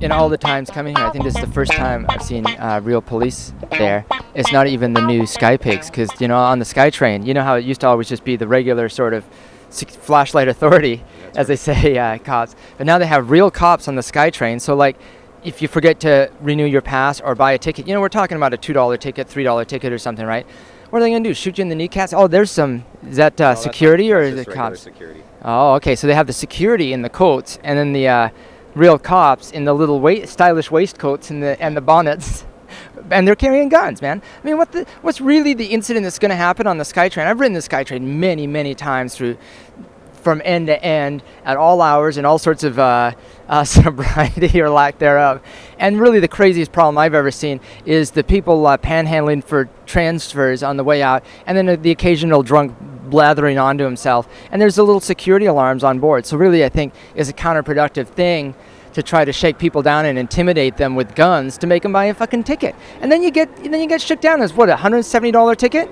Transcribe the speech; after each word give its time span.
in 0.00 0.12
all 0.12 0.28
the 0.28 0.38
times 0.38 0.70
coming 0.70 0.96
here, 0.96 1.04
I 1.04 1.10
think 1.10 1.24
this 1.24 1.34
is 1.34 1.40
the 1.40 1.52
first 1.52 1.72
time 1.72 2.06
I've 2.08 2.22
seen 2.22 2.46
uh, 2.46 2.80
real 2.82 3.00
police 3.02 3.52
there. 3.70 4.04
It's 4.34 4.52
not 4.52 4.66
even 4.66 4.92
the 4.92 5.04
new 5.04 5.26
Sky 5.26 5.56
Pigs, 5.56 5.90
because 5.90 6.08
you 6.20 6.28
know 6.28 6.36
on 6.36 6.58
the 6.58 6.64
SkyTrain, 6.64 7.26
you 7.26 7.34
know 7.34 7.42
how 7.42 7.56
it 7.56 7.64
used 7.64 7.80
to 7.82 7.88
always 7.88 8.08
just 8.08 8.24
be 8.24 8.36
the 8.36 8.46
regular 8.46 8.88
sort 8.88 9.14
of 9.14 9.24
flashlight 9.70 10.48
authority, 10.48 11.02
as 11.36 11.48
they 11.48 11.56
say, 11.56 11.98
uh, 11.98 12.18
cops. 12.18 12.56
But 12.78 12.86
now 12.86 12.98
they 12.98 13.06
have 13.06 13.30
real 13.30 13.50
cops 13.50 13.88
on 13.88 13.94
the 13.94 14.02
SkyTrain. 14.02 14.60
So 14.60 14.74
like, 14.74 14.96
if 15.44 15.62
you 15.62 15.68
forget 15.68 16.00
to 16.00 16.30
renew 16.40 16.66
your 16.66 16.82
pass 16.82 17.20
or 17.20 17.34
buy 17.34 17.52
a 17.52 17.58
ticket, 17.58 17.86
you 17.86 17.94
know 17.94 18.00
we're 18.00 18.08
talking 18.08 18.36
about 18.36 18.54
a 18.54 18.56
two 18.56 18.72
dollar 18.72 18.96
ticket, 18.96 19.28
three 19.28 19.44
dollar 19.44 19.64
ticket, 19.64 19.92
or 19.92 19.98
something, 19.98 20.26
right? 20.26 20.46
What 20.90 20.98
are 20.98 21.02
they 21.02 21.10
gonna 21.10 21.22
do? 21.24 21.34
Shoot 21.34 21.58
you 21.58 21.62
in 21.62 21.68
the 21.68 21.76
kneecaps? 21.76 22.12
Oh, 22.12 22.26
there's 22.26 22.50
some. 22.50 22.84
Is 23.06 23.16
that 23.16 23.40
uh, 23.40 23.54
No, 23.54 23.60
security 23.60 24.08
that's, 24.08 24.16
or 24.16 24.34
that's 24.34 24.48
is 24.48 24.52
it 24.52 24.56
cops? 24.56 24.80
Security. 24.80 25.22
Oh, 25.42 25.74
okay. 25.74 25.94
So 25.94 26.06
they 26.06 26.14
have 26.14 26.26
the 26.26 26.32
security 26.32 26.92
in 26.92 27.02
the 27.02 27.08
coats, 27.08 27.58
and 27.62 27.78
then 27.78 27.92
the 27.92 28.08
uh, 28.08 28.28
real 28.74 28.98
cops 28.98 29.50
in 29.50 29.64
the 29.64 29.74
little 29.74 30.00
stylish 30.26 30.70
waistcoats 30.70 31.30
and 31.30 31.42
the 31.42 31.60
and 31.60 31.76
the 31.76 31.80
bonnets, 31.80 32.44
and 33.10 33.26
they're 33.26 33.36
carrying 33.36 33.68
guns, 33.68 34.02
man. 34.02 34.22
I 34.42 34.46
mean, 34.46 34.58
what 34.58 34.72
the 34.72 34.86
what's 35.02 35.20
really 35.20 35.54
the 35.54 35.66
incident 35.66 36.04
that's 36.04 36.18
going 36.18 36.30
to 36.30 36.36
happen 36.36 36.66
on 36.66 36.78
the 36.78 36.84
SkyTrain? 36.84 37.26
I've 37.26 37.40
ridden 37.40 37.54
the 37.54 37.60
SkyTrain 37.60 38.02
many, 38.02 38.46
many 38.46 38.74
times 38.74 39.14
through. 39.14 39.36
From 40.22 40.42
end 40.44 40.66
to 40.66 40.84
end 40.84 41.22
at 41.46 41.56
all 41.56 41.80
hours 41.80 42.18
and 42.18 42.26
all 42.26 42.38
sorts 42.38 42.62
of 42.62 42.78
uh, 42.78 43.12
uh, 43.48 43.64
sobriety 43.64 44.60
or 44.60 44.68
lack 44.68 44.98
thereof. 44.98 45.40
And 45.78 45.98
really, 45.98 46.20
the 46.20 46.28
craziest 46.28 46.72
problem 46.72 46.98
I've 46.98 47.14
ever 47.14 47.30
seen 47.30 47.58
is 47.86 48.10
the 48.10 48.22
people 48.22 48.66
uh, 48.66 48.76
panhandling 48.76 49.42
for 49.42 49.70
transfers 49.86 50.62
on 50.62 50.76
the 50.76 50.84
way 50.84 51.02
out, 51.02 51.24
and 51.46 51.56
then 51.56 51.80
the 51.80 51.90
occasional 51.90 52.42
drunk 52.42 52.76
blathering 53.10 53.58
onto 53.58 53.84
himself. 53.84 54.28
And 54.50 54.60
there's 54.60 54.76
the 54.76 54.84
little 54.84 55.00
security 55.00 55.46
alarms 55.46 55.84
on 55.84 55.98
board. 55.98 56.26
So 56.26 56.36
really, 56.36 56.64
I 56.64 56.68
think 56.68 56.94
is 57.14 57.28
a 57.28 57.32
counterproductive 57.32 58.06
thing 58.06 58.54
to 58.92 59.02
try 59.02 59.24
to 59.24 59.32
shake 59.32 59.58
people 59.58 59.82
down 59.82 60.04
and 60.04 60.18
intimidate 60.18 60.76
them 60.76 60.96
with 60.96 61.14
guns 61.14 61.56
to 61.58 61.66
make 61.66 61.82
them 61.82 61.92
buy 61.92 62.06
a 62.06 62.14
fucking 62.14 62.44
ticket. 62.44 62.74
And 63.00 63.10
then 63.10 63.22
you 63.22 63.30
get 63.30 63.54
then 63.56 63.80
you 63.80 63.88
get 63.88 64.00
shook 64.00 64.20
down 64.20 64.42
as 64.42 64.54
what 64.54 64.68
a 64.68 64.76
hundred 64.76 65.04
seventy 65.04 65.30
dollar 65.32 65.54
ticket. 65.54 65.88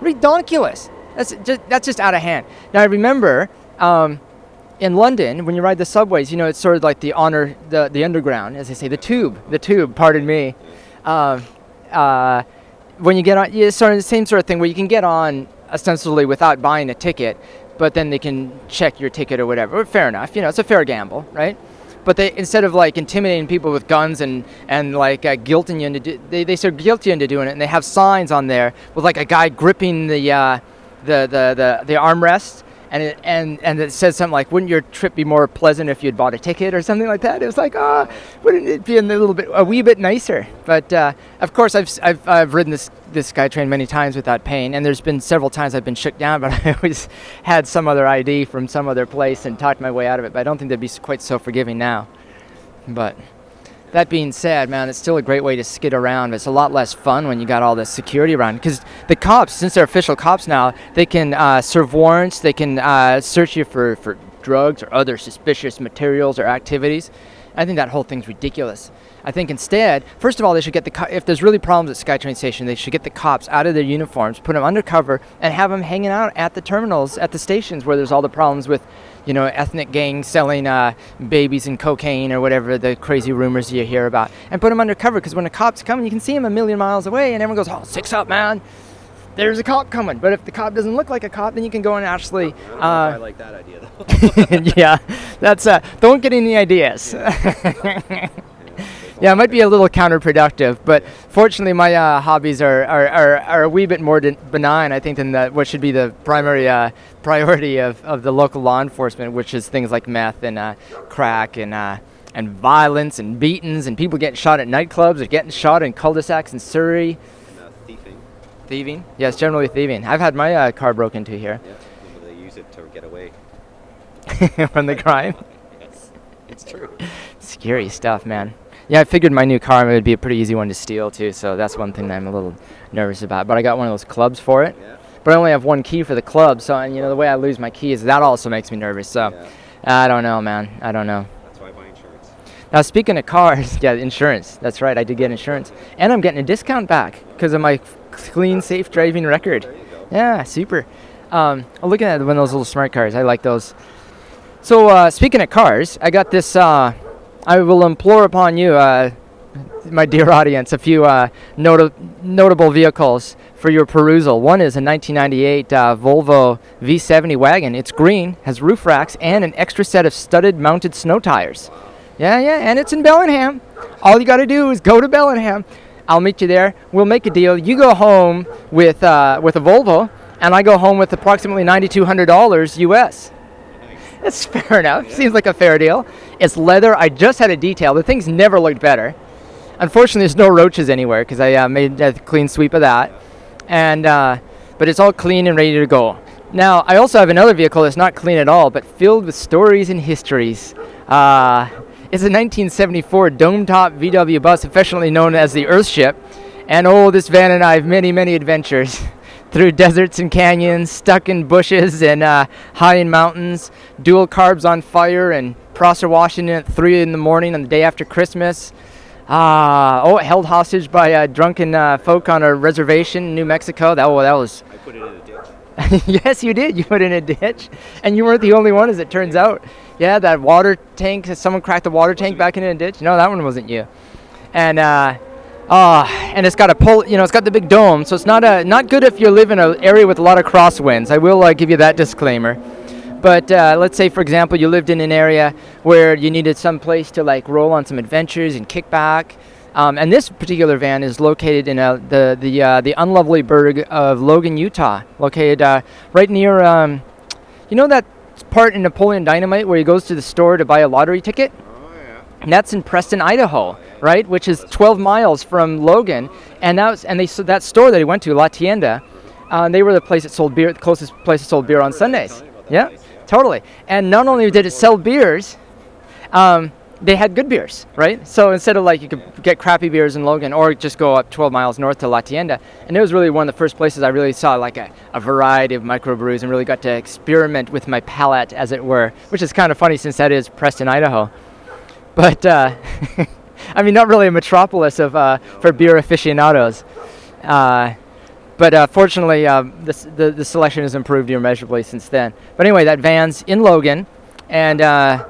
Ridiculous. 0.00 0.90
That's 1.16 1.34
just 1.44 1.60
that's 1.68 1.86
just 1.86 2.00
out 2.00 2.14
of 2.14 2.22
hand. 2.22 2.46
Now 2.72 2.82
I 2.82 2.84
remember. 2.84 3.48
Um, 3.78 4.20
in 4.80 4.96
London, 4.96 5.44
when 5.44 5.54
you 5.54 5.62
ride 5.62 5.78
the 5.78 5.84
subways, 5.84 6.30
you 6.32 6.36
know 6.36 6.46
it's 6.46 6.58
sort 6.58 6.76
of 6.76 6.82
like 6.82 7.00
the 7.00 7.12
honor, 7.12 7.56
the 7.70 7.88
the 7.88 8.04
underground, 8.04 8.56
as 8.56 8.68
they 8.68 8.74
say, 8.74 8.88
the 8.88 8.96
tube, 8.96 9.40
the 9.50 9.58
tube. 9.58 9.94
Pardon 9.94 10.26
me. 10.26 10.54
Um, 11.04 11.44
uh, 11.90 12.42
when 12.98 13.16
you 13.16 13.22
get 13.22 13.38
on, 13.38 13.52
yeah, 13.52 13.70
sort 13.70 13.92
of 13.92 13.98
the 13.98 14.02
same 14.02 14.26
sort 14.26 14.40
of 14.40 14.46
thing 14.46 14.58
where 14.58 14.68
you 14.68 14.74
can 14.74 14.86
get 14.86 15.04
on 15.04 15.46
ostensibly 15.74 16.24
without 16.24 16.62
buying 16.62 16.88
a 16.88 16.94
ticket, 16.94 17.36
but 17.76 17.92
then 17.92 18.08
they 18.08 18.18
can 18.18 18.58
check 18.68 19.00
your 19.00 19.10
ticket 19.10 19.40
or 19.40 19.46
whatever. 19.46 19.84
Fair 19.84 20.08
enough, 20.08 20.36
you 20.36 20.42
know, 20.42 20.48
it's 20.48 20.60
a 20.60 20.64
fair 20.64 20.84
gamble, 20.84 21.26
right? 21.32 21.58
But 22.04 22.16
they 22.16 22.32
instead 22.36 22.64
of 22.64 22.74
like 22.74 22.96
intimidating 22.96 23.46
people 23.46 23.72
with 23.72 23.88
guns 23.88 24.20
and 24.20 24.44
and 24.68 24.94
like 24.94 25.24
uh, 25.24 25.36
guilting 25.36 25.80
you 25.80 25.86
into 25.86 26.00
do, 26.00 26.20
they 26.30 26.44
they 26.44 26.56
sort 26.56 26.74
of 26.74 26.80
guilt 26.80 27.06
you 27.06 27.12
into 27.12 27.26
doing 27.26 27.48
it, 27.48 27.52
and 27.52 27.60
they 27.60 27.66
have 27.66 27.84
signs 27.84 28.30
on 28.30 28.46
there 28.46 28.72
with 28.94 29.04
like 29.04 29.16
a 29.16 29.24
guy 29.24 29.48
gripping 29.48 30.06
the 30.06 30.30
uh, 30.30 30.60
the 31.04 31.26
the 31.30 31.54
the 31.56 31.84
the 31.86 31.94
armrest. 31.94 32.62
And 32.94 33.02
it, 33.02 33.18
and 33.24 33.60
and 33.64 33.80
it 33.80 33.90
says 33.90 34.14
something 34.14 34.30
like, 34.30 34.52
"Wouldn't 34.52 34.70
your 34.70 34.82
trip 34.82 35.16
be 35.16 35.24
more 35.24 35.48
pleasant 35.48 35.90
if 35.90 36.04
you'd 36.04 36.16
bought 36.16 36.32
a 36.32 36.38
ticket 36.38 36.74
or 36.74 36.80
something 36.80 37.08
like 37.08 37.22
that?" 37.22 37.42
It 37.42 37.46
was 37.46 37.56
like, 37.56 37.74
"Ah, 37.74 38.08
wouldn't 38.44 38.68
it 38.68 38.84
be 38.84 38.98
a 38.98 39.02
little 39.02 39.34
bit, 39.34 39.48
a 39.52 39.64
wee 39.64 39.82
bit 39.82 39.98
nicer?" 39.98 40.46
But 40.64 40.92
uh, 40.92 41.12
of 41.40 41.52
course, 41.52 41.74
I've, 41.74 41.90
I've 42.00 42.28
I've 42.28 42.54
ridden 42.54 42.70
this 42.70 42.92
this 43.12 43.32
SkyTrain 43.32 43.66
many 43.66 43.88
times 43.88 44.14
without 44.14 44.44
pain, 44.44 44.74
and 44.74 44.86
there's 44.86 45.00
been 45.00 45.20
several 45.20 45.50
times 45.50 45.74
I've 45.74 45.84
been 45.84 45.96
shook 45.96 46.18
down, 46.18 46.40
but 46.42 46.52
I 46.52 46.74
always 46.74 47.08
had 47.42 47.66
some 47.66 47.88
other 47.88 48.06
ID 48.06 48.44
from 48.44 48.68
some 48.68 48.86
other 48.86 49.06
place 49.06 49.44
and 49.44 49.58
talked 49.58 49.80
my 49.80 49.90
way 49.90 50.06
out 50.06 50.20
of 50.20 50.24
it. 50.24 50.32
But 50.32 50.38
I 50.38 50.42
don't 50.44 50.56
think 50.56 50.68
they'd 50.68 50.78
be 50.78 50.88
quite 51.02 51.20
so 51.20 51.40
forgiving 51.40 51.78
now. 51.78 52.06
But 52.86 53.16
that 53.94 54.08
being 54.08 54.32
said, 54.32 54.68
man, 54.68 54.88
it's 54.88 54.98
still 54.98 55.18
a 55.18 55.22
great 55.22 55.44
way 55.44 55.54
to 55.54 55.62
skid 55.62 55.94
around. 55.94 56.30
But 56.30 56.36
it's 56.36 56.46
a 56.46 56.50
lot 56.50 56.72
less 56.72 56.92
fun 56.92 57.28
when 57.28 57.38
you 57.38 57.46
got 57.46 57.62
all 57.62 57.76
this 57.76 57.88
security 57.88 58.34
around. 58.34 58.56
Because 58.56 58.80
the 59.06 59.14
cops, 59.14 59.52
since 59.52 59.74
they're 59.74 59.84
official 59.84 60.16
cops 60.16 60.48
now, 60.48 60.74
they 60.94 61.06
can 61.06 61.32
uh, 61.32 61.62
serve 61.62 61.94
warrants, 61.94 62.40
they 62.40 62.52
can 62.52 62.80
uh, 62.80 63.20
search 63.20 63.56
you 63.56 63.64
for, 63.64 63.94
for 63.96 64.18
drugs 64.44 64.82
or 64.82 64.94
other 64.94 65.18
suspicious 65.18 65.80
materials 65.80 66.38
or 66.38 66.46
activities. 66.46 67.10
I 67.56 67.64
think 67.64 67.76
that 67.76 67.88
whole 67.88 68.02
thing's 68.02 68.26
ridiculous. 68.26 68.90
I 69.24 69.30
think 69.30 69.48
instead, 69.48 70.04
first 70.18 70.40
of 70.40 70.44
all, 70.44 70.54
they 70.54 70.60
should 70.60 70.72
get 70.72 70.84
the 70.84 70.90
co- 70.90 71.06
if 71.08 71.24
there's 71.24 71.42
really 71.42 71.58
problems 71.58 71.90
at 71.90 72.06
SkyTrain 72.06 72.36
station, 72.36 72.66
they 72.66 72.74
should 72.74 72.92
get 72.92 73.04
the 73.04 73.10
cops 73.10 73.48
out 73.48 73.66
of 73.66 73.74
their 73.74 73.82
uniforms, 73.82 74.40
put 74.40 74.54
them 74.54 74.64
undercover, 74.64 75.20
and 75.40 75.54
have 75.54 75.70
them 75.70 75.82
hanging 75.82 76.10
out 76.10 76.32
at 76.36 76.54
the 76.54 76.60
terminals 76.60 77.16
at 77.16 77.30
the 77.30 77.38
stations 77.38 77.84
where 77.84 77.96
there's 77.96 78.10
all 78.10 78.22
the 78.22 78.28
problems 78.28 78.66
with, 78.66 78.84
you 79.24 79.32
know, 79.32 79.44
ethnic 79.46 79.92
gangs 79.92 80.26
selling 80.26 80.66
uh, 80.66 80.94
babies 81.28 81.68
and 81.68 81.78
cocaine 81.78 82.32
or 82.32 82.40
whatever 82.40 82.76
the 82.76 82.96
crazy 82.96 83.32
rumors 83.32 83.72
you 83.72 83.84
hear 83.84 84.06
about, 84.06 84.32
and 84.50 84.60
put 84.60 84.70
them 84.70 84.80
undercover 84.80 85.20
because 85.20 85.34
when 85.34 85.44
the 85.44 85.50
cops 85.50 85.82
come, 85.82 86.02
you 86.02 86.10
can 86.10 86.20
see 86.20 86.34
them 86.34 86.44
a 86.44 86.50
million 86.50 86.78
miles 86.78 87.06
away, 87.06 87.34
and 87.34 87.42
everyone 87.42 87.56
goes, 87.56 87.68
"Oh, 87.68 87.84
six 87.84 88.12
up, 88.12 88.28
man." 88.28 88.60
There's 89.36 89.58
a 89.58 89.64
cop 89.64 89.90
coming, 89.90 90.18
but 90.18 90.32
if 90.32 90.44
the 90.44 90.52
cop 90.52 90.74
doesn't 90.74 90.94
look 90.94 91.10
like 91.10 91.24
a 91.24 91.28
cop, 91.28 91.54
then 91.54 91.64
you 91.64 91.70
can 91.70 91.82
go 91.82 91.96
and 91.96 92.06
actually. 92.06 92.46
I 92.46 92.50
don't 92.50 92.68
know 92.68 92.76
if 92.76 92.82
Uh, 92.82 92.86
I 92.86 93.16
like 93.16 93.38
that 93.38 93.54
idea 93.54 93.80
though. 93.80 94.72
yeah, 94.76 94.98
that's 95.40 95.66
uh, 95.66 95.80
don't 96.00 96.22
get 96.22 96.32
any 96.32 96.56
ideas. 96.56 97.12
yeah, 97.14 98.30
it 99.32 99.36
might 99.36 99.50
be 99.50 99.60
a 99.60 99.68
little 99.68 99.88
counterproductive, 99.88 100.78
but 100.84 101.04
fortunately, 101.28 101.72
my 101.72 101.94
uh, 101.94 102.20
hobbies 102.20 102.62
are, 102.62 102.84
are, 102.84 103.08
are, 103.08 103.36
are 103.38 103.62
a 103.64 103.68
wee 103.68 103.86
bit 103.86 104.00
more 104.00 104.20
benign, 104.20 104.92
I 104.92 105.00
think, 105.00 105.16
than 105.16 105.32
the, 105.32 105.48
what 105.48 105.66
should 105.66 105.80
be 105.80 105.90
the 105.90 106.14
primary 106.24 106.68
uh, 106.68 106.90
priority 107.22 107.78
of, 107.78 108.02
of 108.04 108.22
the 108.22 108.32
local 108.32 108.62
law 108.62 108.82
enforcement, 108.82 109.32
which 109.32 109.52
is 109.52 109.68
things 109.68 109.90
like 109.90 110.06
meth 110.06 110.44
and 110.44 110.58
uh, 110.58 110.74
crack 111.08 111.56
and 111.56 111.74
uh, 111.74 111.98
and 112.34 112.50
violence 112.50 113.18
and 113.18 113.38
beatings 113.38 113.86
and 113.86 113.96
people 113.96 114.18
getting 114.18 114.34
shot 114.34 114.60
at 114.60 114.68
nightclubs 114.68 115.20
or 115.20 115.26
getting 115.26 115.50
shot 115.50 115.82
in 115.82 115.92
cul-de-sacs 115.92 116.52
in 116.52 116.58
Surrey. 116.58 117.16
Thieving. 118.66 119.04
Yes, 119.18 119.36
generally 119.36 119.68
thieving. 119.68 120.04
I've 120.04 120.20
had 120.20 120.34
my 120.34 120.54
uh, 120.54 120.72
car 120.72 120.94
broken 120.94 121.18
into 121.18 121.32
here 121.38 121.60
Yeah. 121.64 121.72
They 122.24 122.34
use 122.34 122.56
it 122.56 122.70
to 122.72 122.82
get 122.92 123.04
away. 123.04 123.32
from 124.72 124.86
the 124.86 124.96
crime. 124.96 125.34
Yes. 125.80 126.10
It's 126.48 126.64
true. 126.64 126.90
Scary 127.38 127.88
stuff, 127.88 128.24
man. 128.26 128.54
Yeah, 128.88 129.00
I 129.00 129.04
figured 129.04 129.32
my 129.32 129.44
new 129.44 129.58
car 129.58 129.86
would 129.86 130.04
be 130.04 130.12
a 130.12 130.18
pretty 130.18 130.36
easy 130.36 130.54
one 130.54 130.68
to 130.68 130.74
steal 130.74 131.10
too, 131.10 131.32
so 131.32 131.56
that's 131.56 131.76
one 131.78 131.92
thing 131.92 132.08
that 132.08 132.16
I'm 132.16 132.26
a 132.26 132.30
little 132.30 132.54
nervous 132.92 133.22
about. 133.22 133.46
But 133.46 133.56
I 133.56 133.62
got 133.62 133.78
one 133.78 133.86
of 133.86 133.92
those 133.92 134.04
clubs 134.04 134.38
for 134.40 134.62
it. 134.64 134.76
Yeah. 134.78 134.96
But 135.22 135.32
I 135.32 135.36
only 135.36 135.52
have 135.52 135.64
one 135.64 135.82
key 135.82 136.02
for 136.02 136.14
the 136.14 136.20
club, 136.22 136.60
so 136.60 136.74
and 136.76 136.94
you 136.94 137.00
know 137.00 137.08
the 137.08 137.16
way 137.16 137.28
I 137.28 137.34
lose 137.36 137.58
my 137.58 137.70
key 137.70 137.92
is 137.92 138.02
that 138.04 138.22
also 138.22 138.50
makes 138.50 138.70
me 138.70 138.76
nervous. 138.76 139.08
So 139.08 139.30
Yeah. 139.30 139.48
I 139.84 140.08
don't 140.08 140.22
know, 140.22 140.40
man. 140.42 140.68
I 140.82 140.92
don't 140.92 141.06
know. 141.06 141.26
That's 141.46 141.60
why 141.60 141.68
I 141.68 141.72
buy 141.72 141.86
insurance. 141.86 142.30
Now 142.72 142.82
speaking 142.82 143.16
of 143.16 143.24
cars, 143.26 143.78
yeah, 143.82 143.92
insurance. 143.92 144.56
That's 144.56 144.82
right. 144.82 144.96
I 144.98 145.04
did 145.04 145.16
get 145.16 145.30
insurance, 145.30 145.72
and 145.96 146.12
I'm 146.12 146.20
getting 146.20 146.40
a 146.40 146.42
discount 146.42 146.86
back 146.88 147.22
because 147.32 147.54
of 147.54 147.62
my 147.62 147.80
clean, 148.14 148.60
safe 148.60 148.90
driving 148.90 149.26
record. 149.26 149.66
Yeah, 150.10 150.42
super. 150.42 150.86
Um, 151.30 151.66
looking 151.82 152.06
at 152.06 152.20
one 152.20 152.30
of 152.30 152.36
those 152.36 152.52
little 152.52 152.64
smart 152.64 152.92
cars. 152.92 153.14
I 153.14 153.22
like 153.22 153.42
those. 153.42 153.74
So 154.62 154.88
uh, 154.88 155.10
speaking 155.10 155.40
of 155.40 155.50
cars, 155.50 155.98
I 156.00 156.10
got 156.10 156.30
this. 156.30 156.56
Uh, 156.56 156.94
I 157.46 157.60
will 157.60 157.84
implore 157.84 158.24
upon 158.24 158.56
you, 158.56 158.74
uh, 158.74 159.10
my 159.84 160.06
dear 160.06 160.30
audience, 160.30 160.72
a 160.72 160.78
few 160.78 161.04
uh, 161.04 161.28
nota- 161.56 161.92
notable 162.22 162.70
vehicles 162.70 163.36
for 163.54 163.70
your 163.70 163.84
perusal. 163.84 164.40
One 164.40 164.60
is 164.60 164.76
a 164.76 164.80
1998 164.80 165.72
uh, 165.72 165.96
Volvo 165.96 166.58
V70 166.80 167.36
wagon. 167.36 167.74
It's 167.74 167.92
green, 167.92 168.36
has 168.44 168.62
roof 168.62 168.86
racks, 168.86 169.16
and 169.20 169.44
an 169.44 169.52
extra 169.56 169.84
set 169.84 170.06
of 170.06 170.14
studded 170.14 170.58
mounted 170.58 170.94
snow 170.94 171.18
tires. 171.18 171.70
Yeah, 172.18 172.38
yeah, 172.38 172.70
and 172.70 172.78
it's 172.78 172.92
in 172.92 173.02
Bellingham. 173.02 173.60
All 174.02 174.18
you 174.18 174.24
got 174.24 174.36
to 174.38 174.46
do 174.46 174.70
is 174.70 174.80
go 174.80 175.00
to 175.00 175.08
Bellingham. 175.08 175.64
I'll 176.06 176.20
meet 176.20 176.40
you 176.40 176.46
there. 176.46 176.74
We'll 176.92 177.06
make 177.06 177.26
a 177.26 177.30
deal. 177.30 177.56
You 177.56 177.76
go 177.76 177.94
home 177.94 178.46
with 178.70 179.02
uh, 179.02 179.40
with 179.42 179.56
a 179.56 179.60
Volvo, 179.60 180.10
and 180.40 180.54
I 180.54 180.62
go 180.62 180.76
home 180.76 180.98
with 180.98 181.12
approximately 181.12 181.64
ninety-two 181.64 182.04
hundred 182.04 182.26
dollars 182.26 182.78
US. 182.78 183.30
That's 184.22 184.44
fair 184.46 184.80
enough. 184.80 185.10
Seems 185.10 185.34
like 185.34 185.46
a 185.46 185.52
fair 185.54 185.78
deal. 185.78 186.06
It's 186.40 186.56
leather. 186.56 186.96
I 186.96 187.08
just 187.08 187.38
had 187.38 187.50
a 187.50 187.56
detail. 187.56 187.94
The 187.94 188.02
thing's 188.02 188.26
never 188.26 188.58
looked 188.58 188.80
better. 188.80 189.14
Unfortunately, 189.78 190.20
there's 190.20 190.36
no 190.36 190.48
roaches 190.48 190.88
anywhere 190.88 191.22
because 191.22 191.40
I 191.40 191.54
uh, 191.54 191.68
made 191.68 192.00
a 192.00 192.12
clean 192.12 192.48
sweep 192.48 192.74
of 192.74 192.80
that. 192.80 193.12
And 193.68 194.06
uh, 194.06 194.38
but 194.78 194.88
it's 194.88 195.00
all 195.00 195.12
clean 195.12 195.46
and 195.46 195.56
ready 195.56 195.72
to 195.78 195.86
go. 195.86 196.18
Now 196.52 196.84
I 196.86 196.96
also 196.96 197.18
have 197.18 197.30
another 197.30 197.54
vehicle 197.54 197.82
that's 197.82 197.96
not 197.96 198.14
clean 198.14 198.38
at 198.38 198.48
all, 198.48 198.70
but 198.70 198.84
filled 198.84 199.24
with 199.24 199.34
stories 199.34 199.90
and 199.90 200.00
histories. 200.00 200.74
Uh, 201.08 201.68
it's 202.14 202.22
a 202.22 202.30
1974 202.30 203.30
dome 203.30 203.66
top 203.66 203.92
VW 203.94 204.40
bus, 204.40 204.62
affectionately 204.62 205.10
known 205.10 205.34
as 205.34 205.52
the 205.52 205.64
Earthship. 205.64 206.14
And 206.68 206.86
oh, 206.86 207.10
this 207.10 207.26
van 207.26 207.50
and 207.50 207.64
I 207.64 207.74
have 207.74 207.86
many, 207.86 208.12
many 208.12 208.36
adventures 208.36 209.02
through 209.50 209.72
deserts 209.72 210.20
and 210.20 210.30
canyons, 210.30 210.92
stuck 210.92 211.28
in 211.28 211.48
bushes 211.48 212.04
and 212.04 212.22
uh, 212.22 212.46
high 212.74 212.98
in 212.98 213.10
mountains, 213.10 213.72
dual 214.00 214.28
carbs 214.28 214.64
on 214.64 214.80
fire, 214.80 215.32
and 215.32 215.56
Prosser, 215.74 216.08
Washington 216.08 216.54
at 216.54 216.72
3 216.72 217.00
in 217.00 217.10
the 217.10 217.18
morning 217.18 217.52
on 217.52 217.62
the 217.62 217.68
day 217.68 217.82
after 217.82 218.04
Christmas. 218.04 218.72
Ah, 219.28 220.02
oh, 220.04 220.18
held 220.18 220.46
hostage 220.46 220.92
by 220.92 221.14
uh, 221.14 221.26
drunken 221.26 221.74
uh, 221.74 221.98
folk 221.98 222.28
on 222.28 222.44
a 222.44 222.54
reservation 222.54 223.24
in 223.24 223.34
New 223.34 223.44
Mexico. 223.44 223.92
That, 223.92 224.06
oh, 224.06 224.20
that 224.20 224.34
was 224.34 224.62
yes, 226.06 226.44
you 226.44 226.54
did. 226.54 226.76
You 226.76 226.84
put 226.84 227.02
in 227.02 227.12
a 227.12 227.20
ditch, 227.20 227.68
and 228.02 228.16
you 228.16 228.24
weren't 228.24 228.40
the 228.40 228.52
only 228.52 228.70
one, 228.70 228.90
as 228.90 228.98
it 228.98 229.10
turns 229.10 229.34
out. 229.34 229.64
Yeah, 229.98 230.18
that 230.18 230.40
water 230.40 230.76
tank. 230.96 231.26
Someone 231.34 231.62
cracked 231.62 231.84
the 231.84 231.90
water 231.90 232.14
tank 232.14 232.38
back 232.38 232.56
into 232.56 232.68
a 232.68 232.74
ditch. 232.74 233.00
No, 233.00 233.16
that 233.16 233.28
one 233.28 233.42
wasn't 233.42 233.68
you. 233.68 233.86
And 234.52 234.78
uh, 234.78 235.18
uh, 235.68 236.04
and 236.34 236.46
it's 236.46 236.56
got 236.56 236.70
a 236.70 236.74
pull. 236.74 237.06
You 237.06 237.16
know, 237.16 237.22
it's 237.24 237.32
got 237.32 237.44
the 237.44 237.50
big 237.50 237.68
dome, 237.68 238.04
so 238.04 238.14
it's 238.14 238.26
not 238.26 238.44
a 238.44 238.64
not 238.64 238.88
good 238.88 239.02
if 239.02 239.18
you 239.18 239.30
live 239.30 239.50
in 239.50 239.58
an 239.58 239.82
area 239.82 240.06
with 240.06 240.18
a 240.18 240.22
lot 240.22 240.38
of 240.38 240.44
crosswinds. 240.44 241.10
I 241.10 241.18
will 241.18 241.42
uh, 241.42 241.52
give 241.52 241.70
you 241.70 241.76
that 241.78 241.96
disclaimer. 241.96 242.54
But 243.20 243.50
uh, 243.50 243.76
let's 243.78 243.96
say, 243.96 244.10
for 244.10 244.20
example, 244.20 244.60
you 244.60 244.68
lived 244.68 244.90
in 244.90 245.00
an 245.00 245.10
area 245.10 245.54
where 245.82 246.14
you 246.14 246.30
needed 246.30 246.58
some 246.58 246.78
place 246.78 247.10
to 247.12 247.24
like 247.24 247.48
roll 247.48 247.72
on 247.72 247.86
some 247.86 247.98
adventures 247.98 248.54
and 248.54 248.68
kick 248.68 248.90
back. 248.90 249.36
Um, 249.74 249.98
and 249.98 250.12
this 250.12 250.28
particular 250.28 250.76
van 250.78 251.02
is 251.02 251.18
located 251.18 251.66
in 251.68 251.78
uh, 251.78 251.96
the 252.08 252.36
the 252.40 252.62
uh, 252.62 252.80
the 252.80 252.94
unlovely 252.96 253.42
burg 253.42 253.84
of 253.90 254.20
Logan, 254.20 254.56
Utah, 254.56 255.02
located 255.18 255.62
uh, 255.62 255.80
right 256.12 256.30
near. 256.30 256.62
Um, 256.62 257.02
you 257.70 257.76
know 257.76 257.88
that 257.88 258.04
part 258.50 258.74
in 258.74 258.82
Napoleon 258.82 259.24
Dynamite 259.24 259.66
where 259.66 259.78
he 259.78 259.84
goes 259.84 260.04
to 260.04 260.14
the 260.14 260.22
store 260.22 260.56
to 260.56 260.64
buy 260.64 260.80
a 260.80 260.88
lottery 260.88 261.20
ticket. 261.20 261.52
Oh 261.58 261.90
yeah. 261.96 262.22
And 262.40 262.52
that's 262.52 262.72
in 262.72 262.82
Preston, 262.84 263.20
Idaho, 263.20 263.76
right? 264.00 264.28
Which 264.28 264.46
is 264.46 264.64
12 264.70 264.98
miles 265.00 265.42
from 265.42 265.78
Logan. 265.78 266.30
And 266.62 266.78
that 266.78 266.90
was, 266.90 267.04
and 267.04 267.18
they 267.18 267.26
so 267.26 267.42
that 267.44 267.62
store 267.64 267.90
that 267.90 267.98
he 267.98 268.04
went 268.04 268.22
to, 268.24 268.34
La 268.34 268.46
Tienda, 268.48 269.02
uh, 269.50 269.68
they 269.68 269.82
were 269.82 269.92
the 269.92 270.00
place 270.00 270.22
that 270.22 270.28
sold 270.30 270.54
beer, 270.54 270.72
the 270.72 270.78
closest 270.78 271.12
place 271.24 271.40
that 271.40 271.48
sold 271.48 271.66
beer 271.66 271.80
on 271.80 271.92
Sundays. 271.92 272.30
Tell 272.36 272.42
me 272.42 272.48
about 272.48 272.64
that 272.66 272.72
Yeah, 272.72 272.86
place, 272.88 273.00
yeah. 273.12 273.26
totally. 273.26 273.62
And 273.88 274.08
not 274.10 274.28
only 274.28 274.50
did 274.52 274.66
it 274.66 274.72
sell 274.72 274.96
beers, 274.96 275.56
um, 276.32 276.70
they 277.04 277.16
had 277.16 277.34
good 277.34 277.50
beers, 277.50 277.86
right? 277.96 278.26
So 278.26 278.52
instead 278.52 278.76
of 278.78 278.84
like 278.84 279.02
you 279.02 279.08
could 279.08 279.42
get 279.42 279.58
crappy 279.58 279.90
beers 279.90 280.16
in 280.16 280.24
Logan 280.24 280.54
or 280.54 280.74
just 280.74 280.96
go 280.96 281.14
up 281.14 281.30
12 281.30 281.52
miles 281.52 281.78
north 281.78 281.98
to 281.98 282.08
La 282.08 282.22
Tienda, 282.22 282.58
and 282.88 282.96
it 282.96 283.00
was 283.00 283.12
really 283.12 283.28
one 283.28 283.46
of 283.46 283.54
the 283.54 283.58
first 283.58 283.76
places 283.76 284.02
I 284.02 284.08
really 284.08 284.32
saw 284.32 284.54
like 284.56 284.78
a, 284.78 284.90
a 285.12 285.20
variety 285.20 285.74
of 285.74 285.82
microbrews 285.82 286.42
and 286.42 286.50
really 286.50 286.64
got 286.64 286.80
to 286.82 286.90
experiment 286.90 287.70
with 287.70 287.88
my 287.88 288.00
palate, 288.00 288.54
as 288.54 288.72
it 288.72 288.82
were, 288.82 289.12
which 289.28 289.42
is 289.42 289.52
kind 289.52 289.70
of 289.70 289.76
funny 289.76 289.98
since 289.98 290.16
that 290.16 290.32
is 290.32 290.48
Preston, 290.48 290.88
Idaho. 290.88 291.30
But 292.14 292.46
uh, 292.46 292.74
I 293.74 293.82
mean, 293.82 293.92
not 293.92 294.08
really 294.08 294.26
a 294.26 294.30
metropolis 294.30 294.98
of 294.98 295.14
uh, 295.14 295.38
for 295.38 295.72
beer 295.72 295.98
aficionados. 295.98 296.84
Uh, 297.42 297.94
but 298.56 298.72
uh, 298.72 298.86
fortunately, 298.86 299.46
uh, 299.46 299.62
the, 299.62 300.32
the 300.34 300.44
selection 300.44 300.82
has 300.84 300.94
improved 300.94 301.28
immeasurably 301.28 301.82
since 301.82 302.08
then. 302.08 302.32
But 302.56 302.66
anyway, 302.66 302.84
that 302.84 303.00
van's 303.00 303.42
in 303.42 303.60
Logan, 303.60 304.06
and 304.48 304.80
uh, 304.80 305.28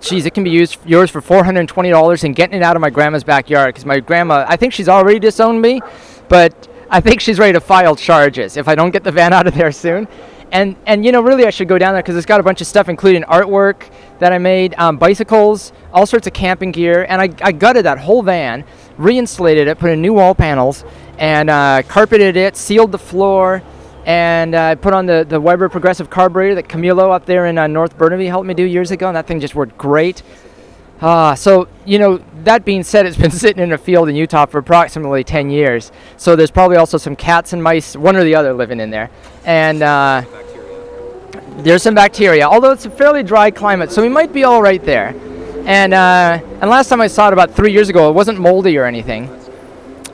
geez, 0.00 0.26
it 0.26 0.34
can 0.34 0.44
be 0.44 0.50
used 0.50 0.78
yours 0.86 1.10
for 1.10 1.20
four 1.20 1.44
hundred 1.44 1.60
and 1.60 2.36
getting 2.36 2.56
it 2.56 2.62
out 2.62 2.76
of 2.76 2.80
my 2.80 2.90
grandma's 2.90 3.24
backyard 3.24 3.68
because 3.68 3.84
my 3.84 4.00
grandma, 4.00 4.44
I 4.48 4.56
think 4.56 4.72
she's 4.72 4.88
already 4.88 5.18
disowned 5.18 5.60
me, 5.60 5.80
but 6.28 6.68
I 6.90 7.00
think 7.00 7.20
she's 7.20 7.38
ready 7.38 7.52
to 7.54 7.60
file 7.60 7.96
charges 7.96 8.56
if 8.56 8.68
I 8.68 8.74
don't 8.74 8.90
get 8.90 9.04
the 9.04 9.12
van 9.12 9.32
out 9.32 9.46
of 9.46 9.54
there 9.54 9.72
soon. 9.72 10.08
And 10.52 10.76
and 10.86 11.04
you 11.04 11.12
know, 11.12 11.22
really, 11.22 11.46
I 11.46 11.50
should 11.50 11.68
go 11.68 11.78
down 11.78 11.94
there 11.94 12.02
because 12.02 12.16
it's 12.16 12.26
got 12.26 12.38
a 12.38 12.42
bunch 12.42 12.60
of 12.60 12.66
stuff, 12.66 12.88
including 12.88 13.22
artwork 13.22 13.90
that 14.18 14.32
I 14.32 14.38
made, 14.38 14.74
um, 14.76 14.98
bicycles, 14.98 15.72
all 15.92 16.04
sorts 16.04 16.26
of 16.26 16.34
camping 16.34 16.72
gear, 16.72 17.06
and 17.08 17.22
I, 17.22 17.30
I 17.42 17.52
gutted 17.52 17.86
that 17.86 17.98
whole 17.98 18.22
van, 18.22 18.64
reinsulated 18.98 19.66
it, 19.66 19.78
put 19.78 19.90
in 19.90 20.02
new 20.02 20.12
wall 20.12 20.34
panels, 20.34 20.84
and 21.18 21.48
uh, 21.48 21.82
carpeted 21.88 22.36
it, 22.36 22.56
sealed 22.56 22.92
the 22.92 22.98
floor, 22.98 23.62
and 24.04 24.54
I 24.54 24.74
put 24.74 24.94
on 24.94 25.06
the, 25.06 25.24
the 25.28 25.40
Weber 25.40 25.68
Progressive 25.68 26.10
carburetor 26.10 26.56
that 26.56 26.68
Camilo 26.68 27.12
up 27.12 27.26
there 27.26 27.46
in 27.46 27.58
uh, 27.58 27.66
North 27.66 27.96
Burnaby 27.96 28.26
helped 28.26 28.46
me 28.46 28.54
do 28.54 28.64
years 28.64 28.90
ago, 28.90 29.08
and 29.08 29.16
that 29.16 29.26
thing 29.26 29.40
just 29.40 29.54
worked 29.54 29.78
great. 29.78 30.22
Ah, 31.00 31.34
so 31.34 31.68
you 31.84 31.98
know, 31.98 32.22
that 32.44 32.64
being 32.64 32.82
said, 32.82 33.06
it's 33.06 33.16
been 33.26 33.30
sitting 33.30 33.62
in 33.62 33.72
a 33.72 33.78
field 33.78 34.08
in 34.08 34.16
Utah 34.16 34.46
for 34.46 34.58
approximately 34.58 35.24
10 35.24 35.50
years. 35.50 35.92
So 36.16 36.36
there's 36.36 36.50
probably 36.50 36.76
also 36.76 36.98
some 36.98 37.16
cats 37.16 37.52
and 37.52 37.62
mice, 37.62 37.96
one 37.96 38.16
or 38.16 38.24
the 38.24 38.34
other, 38.34 38.52
living 38.52 38.80
in 38.80 38.90
there, 38.90 39.10
and 39.44 39.82
uh, 39.82 40.22
there's 41.58 41.82
some 41.82 41.94
bacteria. 41.94 42.46
Although 42.46 42.72
it's 42.72 42.86
a 42.86 42.90
fairly 42.90 43.22
dry 43.22 43.50
climate, 43.50 43.90
so 43.92 44.02
we 44.02 44.08
might 44.08 44.32
be 44.32 44.44
all 44.44 44.62
right 44.62 44.82
there. 44.84 45.14
And 45.64 45.94
uh, 45.94 46.40
and 46.60 46.70
last 46.70 46.88
time 46.88 47.00
I 47.00 47.06
saw 47.06 47.28
it 47.28 47.32
about 47.32 47.54
three 47.54 47.72
years 47.72 47.88
ago, 47.88 48.08
it 48.08 48.14
wasn't 48.14 48.40
moldy 48.40 48.76
or 48.78 48.84
anything. 48.84 49.28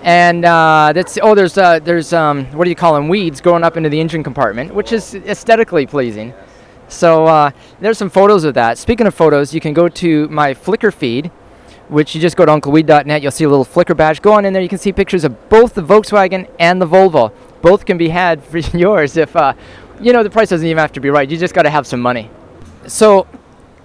And 0.03 0.45
uh, 0.45 0.93
that's 0.95 1.19
oh, 1.21 1.35
there's 1.35 1.59
uh, 1.59 1.81
there's 1.81 2.12
um, 2.12 2.47
what 2.53 2.65
do 2.65 2.71
you 2.71 2.77
call 2.77 2.95
them? 2.95 3.09
Weeds 3.09 3.41
growing 3.41 3.65
up 3.65 3.77
into 3.77 3.89
the 3.89 4.00
engine 4.00 4.23
compartment, 4.23 4.73
which 4.73 4.93
is 4.93 5.15
aesthetically 5.15 5.87
pleasing. 5.87 6.33
So 6.89 7.27
uh, 7.27 7.50
there's 7.81 7.99
some 7.99 8.09
photos 8.09 8.45
of 8.45 8.55
that. 8.55 8.79
Speaking 8.79 9.06
of 9.06 9.15
photos, 9.15 9.53
you 9.53 9.61
can 9.61 9.75
go 9.75 9.89
to 9.89 10.29
my 10.29 10.55
Flickr 10.55 10.93
feed, 10.93 11.31
which 11.89 12.15
you 12.15 12.21
just 12.21 12.37
go 12.37 12.47
to 12.47 12.53
uncleweed.net. 12.53 13.23
You'll 13.23 13.31
see 13.31 13.45
a 13.45 13.49
little 13.49 13.65
Flickr 13.65 13.97
badge. 13.97 14.23
Go 14.23 14.33
on 14.33 14.45
in 14.45 14.53
there. 14.53 14.62
You 14.62 14.69
can 14.69 14.79
see 14.79 14.93
pictures 14.93 15.25
of 15.25 15.49
both 15.49 15.75
the 15.75 15.83
Volkswagen 15.83 16.49
and 16.59 16.81
the 16.81 16.87
Volvo. 16.87 17.33
Both 17.61 17.85
can 17.85 17.99
be 17.99 18.09
had 18.09 18.43
for 18.50 18.59
yours 18.59 19.17
if 19.17 19.35
uh, 19.37 19.53
you 20.00 20.12
know 20.12 20.23
the 20.23 20.31
price 20.31 20.50
doesn't 20.50 20.67
even 20.67 20.79
have 20.79 20.93
to 20.93 21.00
be 21.00 21.11
right. 21.11 21.29
You 21.29 21.37
just 21.37 21.55
got 21.55 21.62
to 21.62 21.71
have 21.71 21.87
some 21.87 22.00
money. 22.00 22.31
So 22.87 23.27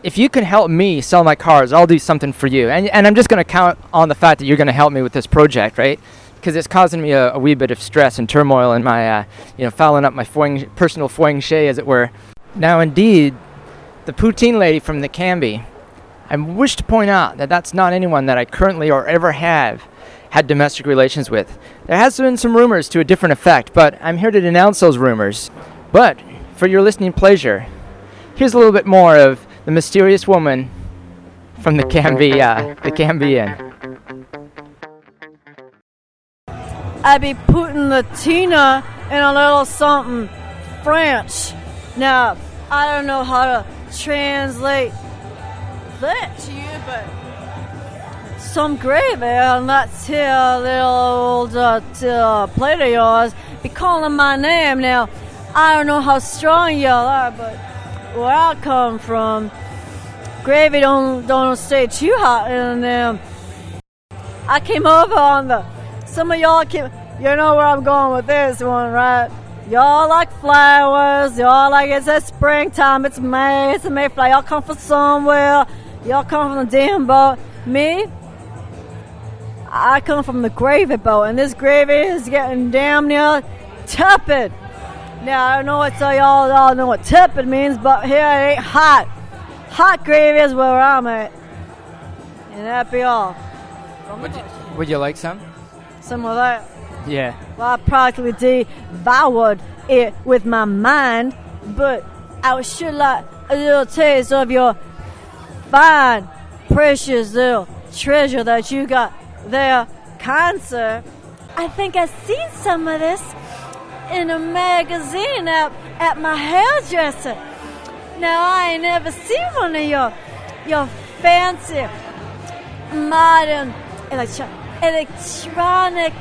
if 0.04 0.18
you 0.18 0.30
can 0.30 0.44
help 0.44 0.70
me 0.70 1.00
sell 1.00 1.24
my 1.24 1.36
cars, 1.36 1.72
I'll 1.72 1.88
do 1.88 1.98
something 1.98 2.34
for 2.34 2.48
you. 2.48 2.70
And, 2.70 2.90
and 2.90 3.08
I'm 3.08 3.16
just 3.16 3.30
going 3.30 3.44
to 3.44 3.50
count 3.50 3.80
on 3.94 4.10
the 4.10 4.16
fact 4.16 4.40
that 4.40 4.46
you're 4.46 4.58
going 4.58 4.68
to 4.68 4.74
help 4.74 4.92
me 4.92 5.02
with 5.02 5.14
this 5.14 5.26
project, 5.26 5.78
right? 5.78 6.00
Because 6.36 6.58
it's 6.58 6.68
causing 6.68 7.02
me 7.02 7.12
a, 7.12 7.34
a 7.34 7.40
wee 7.40 7.56
bit 7.56 7.72
of 7.72 7.82
stress 7.82 8.20
and 8.20 8.28
turmoil 8.28 8.74
in 8.74 8.84
my, 8.84 9.10
uh, 9.10 9.24
you 9.58 9.64
know, 9.64 9.72
fouling 9.72 10.04
up 10.04 10.14
my 10.14 10.26
foing, 10.26 10.74
personal 10.76 11.08
foing 11.08 11.42
shay, 11.42 11.70
as 11.70 11.78
it 11.78 11.88
were. 11.88 12.12
Now, 12.54 12.82
indeed, 12.82 13.34
the 14.06 14.12
poutine 14.12 14.60
lady 14.60 14.80
from 14.80 15.00
the 15.00 15.08
Cambie, 15.08 15.66
I 16.30 16.36
wish 16.36 16.76
to 16.76 16.84
point 16.84 17.10
out 17.10 17.38
that 17.38 17.48
that's 17.48 17.74
not 17.74 17.94
anyone 17.94 18.26
that 18.26 18.38
I 18.38 18.44
currently 18.44 18.92
or 18.92 19.08
ever 19.08 19.32
have 19.32 19.84
had 20.32 20.48
domestic 20.48 20.86
relations 20.86 21.30
with. 21.30 21.58
There 21.86 21.98
has 21.98 22.18
been 22.18 22.36
some 22.36 22.58
rumors 22.58 22.90
to 22.90 23.00
a 23.00 23.04
different 23.06 23.32
effect, 23.32 23.72
but 23.74 23.98
I'm 24.02 24.18
here 24.18 24.32
to 24.32 24.42
denounce 24.42 24.82
those 24.82 24.98
rumors. 24.98 25.50
But 25.92 26.20
for 26.56 26.68
your 26.68 26.82
listening 26.82 27.14
pleasure, 27.14 27.68
here's 28.36 28.54
a 28.54 28.58
little 28.58 28.74
bit 28.74 28.86
more 28.86 29.16
of 29.16 29.46
the 29.66 29.72
mysterious 29.72 30.28
woman 30.28 30.70
from 31.62 31.78
the 31.78 31.84
uh, 31.84 32.76
the 32.84 32.92
Cambie 32.92 33.38
Inn. 33.38 33.74
I 37.06 37.18
be 37.18 37.34
putting 37.34 37.90
the 37.90 38.06
Tina 38.18 38.84
in 39.12 39.18
a 39.18 39.34
little 39.34 39.66
something 39.66 40.30
French. 40.84 41.54
Now, 41.98 42.38
I 42.72 42.94
don't 42.94 43.06
know 43.06 43.24
how 43.24 43.46
to 43.46 43.66
translate 43.98 44.92
that 46.00 46.38
to 46.40 46.52
you, 46.52 46.80
but 46.86 48.40
some 48.40 48.78
gravy 48.78 49.26
on 49.26 49.68
that 49.68 49.90
here 50.06 50.60
little 50.62 50.90
old 50.90 51.56
uh, 51.56 51.82
uh, 52.04 52.48
plate 52.48 52.82
of 52.82 52.90
yours 52.90 53.34
be 53.62 53.70
calling 53.70 54.16
my 54.16 54.36
name. 54.36 54.80
Now, 54.80 55.10
I 55.56 55.76
don't 55.76 55.88
know 55.88 56.02
how 56.02 56.20
strong 56.20 56.78
y'all 56.78 57.08
are, 57.08 57.32
but 57.32 57.73
where 58.16 58.26
I 58.26 58.56
come 58.62 59.00
from, 59.00 59.52
gravy 60.44 60.80
don't 60.80 61.26
don't 61.26 61.56
stay 61.56 61.88
too 61.88 62.14
hot 62.18 62.52
in 62.52 62.82
them. 62.82 63.20
Um, 63.20 64.20
I 64.48 64.60
came 64.60 64.86
over 64.86 65.16
on 65.16 65.48
the. 65.48 65.66
Some 66.06 66.32
of 66.32 66.40
y'all 66.40 66.66
came. 66.66 66.90
You 67.20 67.36
know 67.36 67.56
where 67.56 67.66
I'm 67.66 67.84
going 67.84 68.16
with 68.16 68.26
this 68.26 68.62
one, 68.62 68.92
right? 68.92 69.30
Y'all 69.70 70.10
like 70.10 70.32
flowers. 70.42 71.38
Y'all 71.38 71.72
like 71.72 71.90
it's 71.90 72.08
a 72.08 72.20
springtime. 72.22 73.06
It's 73.06 73.20
May. 73.20 73.76
It's 73.76 73.86
a 73.86 73.90
Mayflower. 73.90 74.30
Y'all 74.30 74.42
come 74.42 74.64
from 74.64 74.78
somewhere. 74.78 75.66
Y'all 76.06 76.24
come 76.24 76.54
from 76.54 76.66
the 76.66 76.72
damn 76.72 77.08
boat. 77.08 77.38
Me, 77.66 78.06
I 79.70 80.02
come 80.02 80.24
from 80.24 80.42
the 80.42 80.50
gravy 80.50 80.98
boat, 80.98 81.24
and 81.24 81.40
this 81.40 81.54
gravy 81.54 81.94
is 81.94 82.28
getting 82.28 82.72
damn 82.72 83.08
near 83.08 83.42
tepid. 83.88 84.52
Now 85.24 85.46
I 85.46 85.56
don't 85.56 85.66
know 85.66 85.78
what 85.78 85.98
so 85.98 86.10
y'all 86.10 86.52
all 86.52 86.76
know 86.76 86.88
what 86.88 87.04
tepid 87.06 87.48
means, 87.48 87.78
but 87.78 88.06
here 88.06 88.18
it 88.18 88.52
ain't 88.52 88.60
hot. 88.60 89.08
Hot 89.70 90.04
gravy 90.04 90.40
is 90.40 90.54
where 90.54 90.78
I'm 90.78 91.08
at, 91.08 91.32
and 92.52 92.66
that 92.66 92.92
be 92.92 93.04
all. 93.04 93.34
Would 94.20 94.36
you, 94.36 94.44
would 94.78 94.90
you 94.90 94.98
like 94.98 95.16
some? 95.16 95.40
Some 96.02 96.26
of 96.26 96.36
that. 96.36 96.70
Yeah. 97.08 97.38
Well, 97.58 97.70
I 97.70 97.78
practically 97.78 98.34
devoured 98.34 99.62
it 99.88 100.14
with 100.26 100.46
my 100.46 100.66
mind, 100.66 101.36
but 101.68 102.06
I 102.44 102.56
would 102.56 102.66
sure 102.66 102.92
like 102.92 103.26
a 103.50 103.56
little 103.56 103.86
taste 103.86 104.34
of 104.34 104.52
your 104.52 104.76
fine, 105.72 106.28
precious 106.68 107.34
little 107.34 107.68
treasure 107.96 108.44
that 108.44 108.72
you 108.72 108.86
got 108.88 109.14
there, 109.48 109.88
cancer. 110.20 111.02
I 111.56 111.70
think 111.70 111.96
I've 111.96 112.10
seen 112.26 112.50
some 112.52 112.88
of 112.90 113.00
this 113.00 113.22
in 114.12 114.30
a 114.30 114.40
magazine 114.40 115.48
at, 115.48 115.72
at 116.00 116.20
my 116.20 116.36
hairdresser. 116.36 117.36
Now, 118.20 118.44
I 118.44 118.74
ain't 118.74 118.84
never 118.84 119.12
seen 119.12 119.46
one 119.56 119.76
of 119.76 119.84
your, 119.84 120.14
your 120.68 120.88
fancy, 121.22 121.88
modern, 122.94 123.74
electro- 124.12 124.50
electronic 124.82 126.14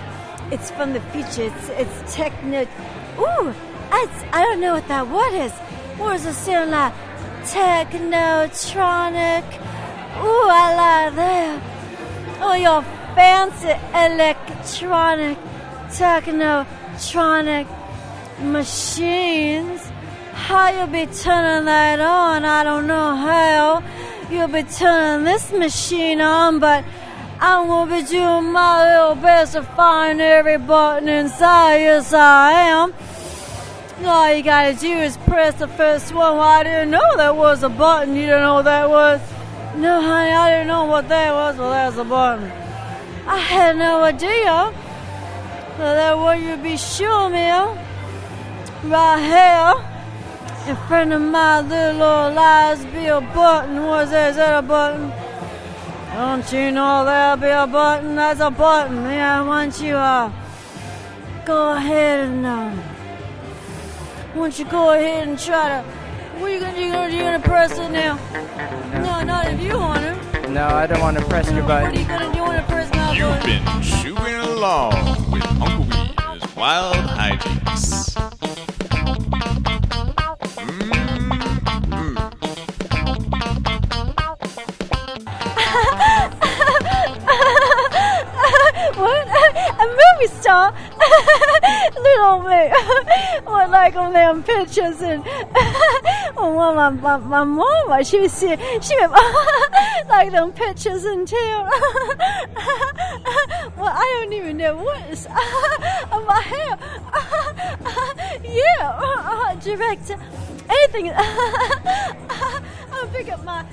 it's 0.52 0.70
from 0.70 0.92
the 0.92 1.00
future. 1.12 1.44
It's 1.44 1.68
it's 1.70 2.14
techno. 2.14 2.66
Ooh, 3.18 3.54
I, 3.90 4.06
I 4.32 4.44
don't 4.44 4.60
know 4.60 4.74
what 4.74 4.86
that 4.88 5.08
word 5.08 5.32
is. 5.32 5.52
What 5.98 6.12
does 6.12 6.26
it 6.26 6.34
sound 6.34 6.72
like? 6.72 6.92
Technotronic. 7.44 9.44
Ooh, 10.22 10.48
I 10.50 10.74
like 10.76 11.14
that. 11.16 11.62
Oh, 12.42 12.52
your 12.52 12.82
fancy 13.14 13.72
electronic, 13.94 15.38
technotronic. 16.92 17.66
machines. 18.40 19.80
How 20.32 20.70
you'll 20.70 20.86
be 20.88 21.06
turning 21.06 21.66
that 21.66 22.00
on? 22.00 22.44
I 22.44 22.64
don't 22.64 22.86
know 22.86 23.14
how. 23.14 23.82
You'll 24.30 24.48
be 24.48 24.64
turning 24.64 25.24
this 25.24 25.52
machine 25.52 26.20
on, 26.20 26.58
but 26.58 26.84
I'm 27.40 27.68
gonna 27.68 28.00
be 28.00 28.02
doing 28.02 28.50
my 28.50 28.82
little 28.82 29.14
best 29.14 29.52
to 29.52 29.62
find 29.62 30.20
every 30.20 30.58
button 30.58 31.08
inside. 31.08 31.76
Yes, 31.78 32.12
I 32.12 32.52
am. 32.52 32.94
All 34.04 34.34
you 34.34 34.42
gotta 34.42 34.74
do 34.74 34.90
is 34.90 35.16
press 35.18 35.54
the 35.58 35.68
first 35.68 36.12
one. 36.12 36.38
Well, 36.38 36.40
I 36.40 36.64
didn't 36.64 36.90
know 36.90 37.16
that 37.16 37.36
was 37.36 37.62
a 37.62 37.68
button. 37.68 38.16
You 38.16 38.26
don't 38.26 38.42
know 38.42 38.54
what 38.54 38.64
that 38.64 38.88
was? 38.88 39.20
No, 39.76 40.00
honey, 40.00 40.32
I 40.32 40.50
didn't 40.50 40.68
know 40.68 40.84
what 40.86 41.08
that 41.08 41.32
was. 41.32 41.56
Well, 41.58 41.70
that's 41.70 41.96
a 41.96 42.04
button. 42.04 42.50
I 43.26 43.38
had 43.38 43.76
no 43.76 44.02
idea 44.02 44.72
that 45.78 45.94
that 45.94 46.16
what 46.18 46.40
you'd 46.40 46.62
be 46.62 46.76
showing 46.76 47.32
me 47.32 47.48
right 48.84 49.20
here 49.20 49.88
in 50.68 50.76
front 50.86 51.12
of 51.12 51.20
my 51.22 51.60
little 51.60 52.02
old 52.02 52.34
lies 52.34 52.84
be 52.86 53.06
a 53.06 53.20
button. 53.20 53.82
What's 53.86 54.10
that? 54.10 54.30
Is 54.30 54.36
that 54.36 54.58
a 54.58 54.62
button? 54.62 55.12
Don't 56.14 56.52
you 56.52 56.70
know 56.72 57.04
there'll 57.04 57.36
be 57.36 57.46
a 57.48 57.66
button? 57.66 58.16
That's 58.16 58.40
a 58.40 58.50
button. 58.50 58.96
Yeah, 59.04 59.42
why 59.42 59.64
don't 59.64 59.80
you 59.82 59.96
uh, 59.96 60.30
go 61.44 61.72
ahead 61.72 62.28
and 62.28 62.46
um, 62.46 62.76
why 64.34 64.42
don't 64.42 64.58
you 64.58 64.64
go 64.66 64.92
ahead 64.92 65.28
and 65.28 65.38
try 65.38 65.68
to? 65.68 65.88
What 66.38 66.50
are 66.50 66.54
you 66.54 66.60
gonna 66.60 66.74
do? 66.76 66.82
You 66.82 66.92
gonna, 66.92 67.14
you 67.14 67.22
gonna 67.22 67.40
press 67.40 67.78
it 67.78 67.90
now? 67.90 68.16
No, 69.00 69.22
not 69.24 69.46
if 69.46 69.60
you 69.60 69.78
want 69.78 70.00
to. 70.02 70.50
No, 70.50 70.66
I 70.66 70.86
don't 70.86 71.00
want 71.00 71.18
to 71.18 71.24
press 71.26 71.50
your 71.50 71.62
button. 71.66 71.92
What 71.92 71.98
are 71.98 72.02
button. 72.02 72.02
you 72.02 72.06
gonna 72.08 72.32
do? 72.32 72.38
You 72.38 72.44
want 72.44 72.58
to 72.58 72.72
press 72.72 72.90
my 72.94 73.16
You've 73.16 73.28
button? 73.28 73.64
been 73.64 73.82
chewing 73.82 74.11
along 74.62 75.32
with 75.32 75.44
Uncle 75.60 75.86
Weed's 75.86 76.54
Wild 76.54 76.94
Hijinks. 76.94 78.14
what? 88.96 89.26
A 89.80 89.86
movie 89.88 90.32
star? 90.40 90.72
Little 92.02 92.40
me. 92.42 92.68
what, 93.44 93.70
like 93.70 93.96
on 93.96 94.12
them 94.12 94.42
pictures 94.42 95.00
and 95.00 95.22
oh, 96.36 96.72
my, 96.74 96.90
my, 96.90 97.16
my 97.16 97.44
mama, 97.44 98.04
she 98.04 98.20
was 98.20 98.38
she, 98.38 98.48
she 98.80 98.96
was 98.96 100.06
like 100.08 100.30
them 100.30 100.52
pictures 100.52 101.04
and 101.04 101.26
too. 101.26 101.36
well, 103.76 103.92
I 103.92 104.20
don't 104.20 104.32
even 104.32 104.56
know 104.56 104.76
what 104.76 105.10
is 105.10 105.28
my 105.28 106.40
hair. 106.40 106.78
yeah, 108.44 108.98
uh, 109.00 109.54
director. 109.56 110.16
Anything. 110.68 111.12
I'll 112.92 113.08
pick 113.08 113.30
up 113.30 113.44
my 113.44 113.64